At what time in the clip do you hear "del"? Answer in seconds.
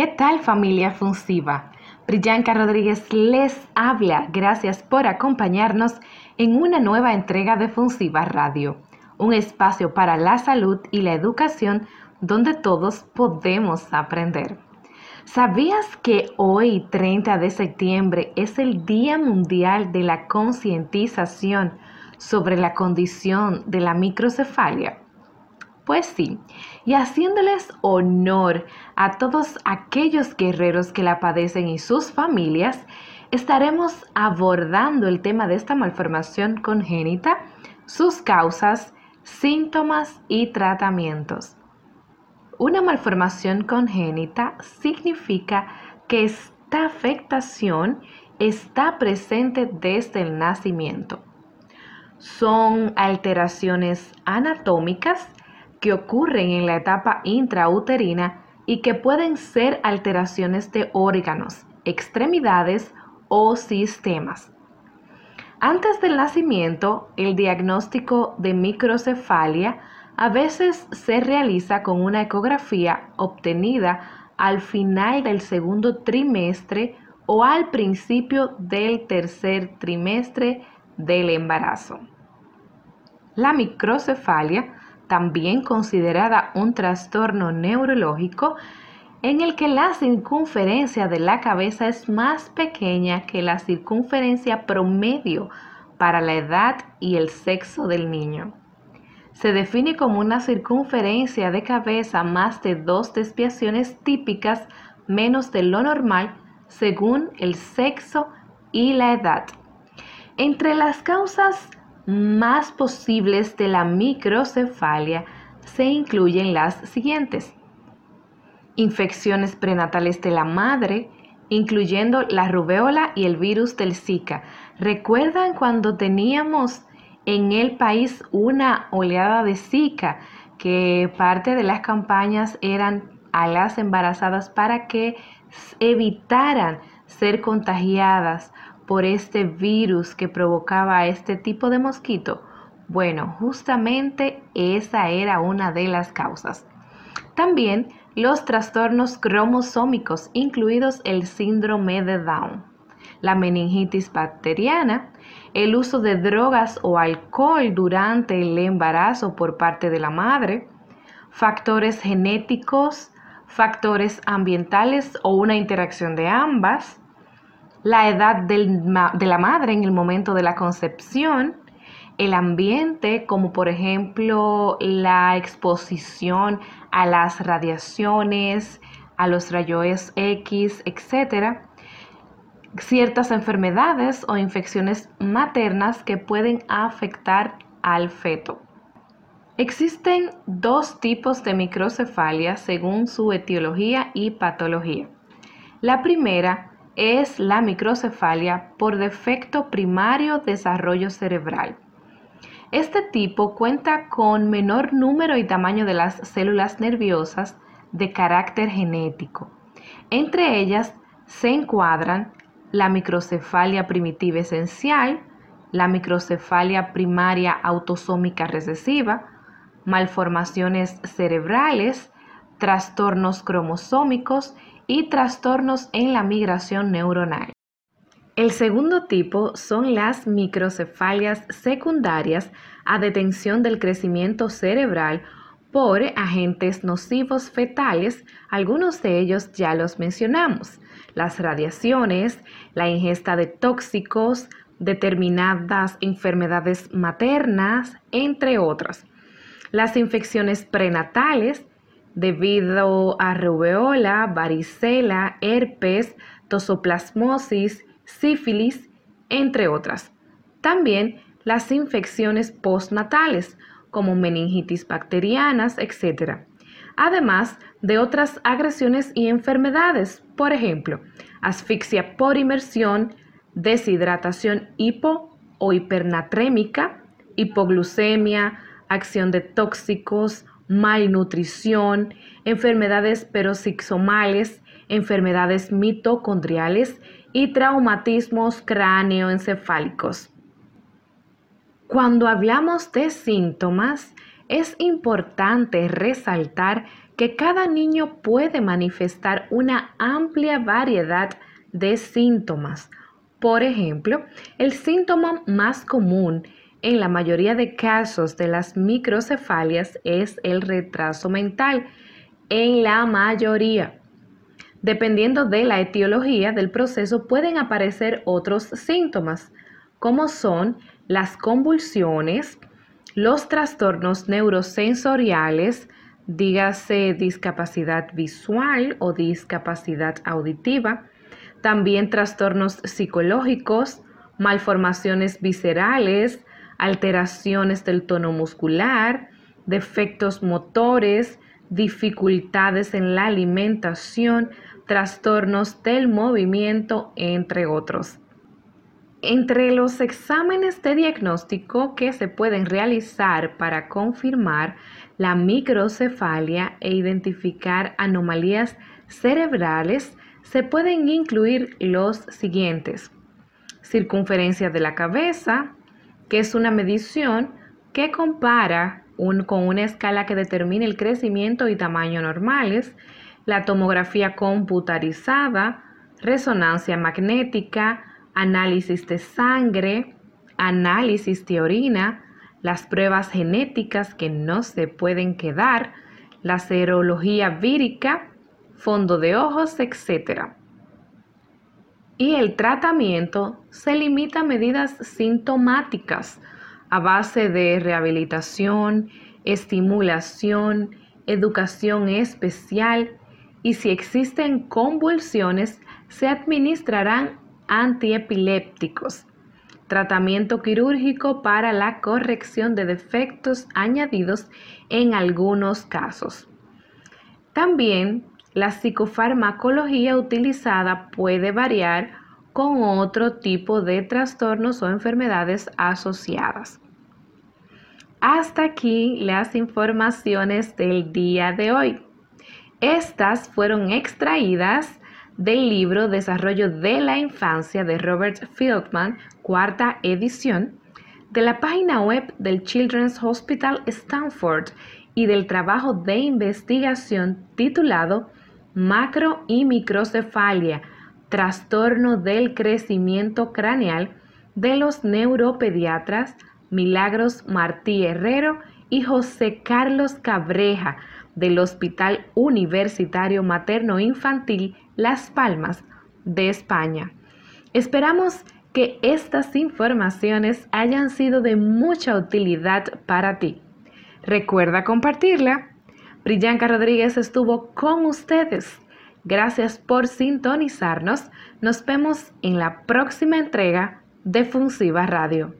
66.00-66.16, 75.22-75.40, 78.58-79.06, 80.96-81.30, 97.88-98.08, 123.76-123.94, 233.62-233.78, 316.52-316.70, 337.84-338.02, 345.82-346.08, 430.76-431.12, 435.36-435.68, 442.38-442.62, 445.26-445.46, 452.16-452.54, 461.34-461.58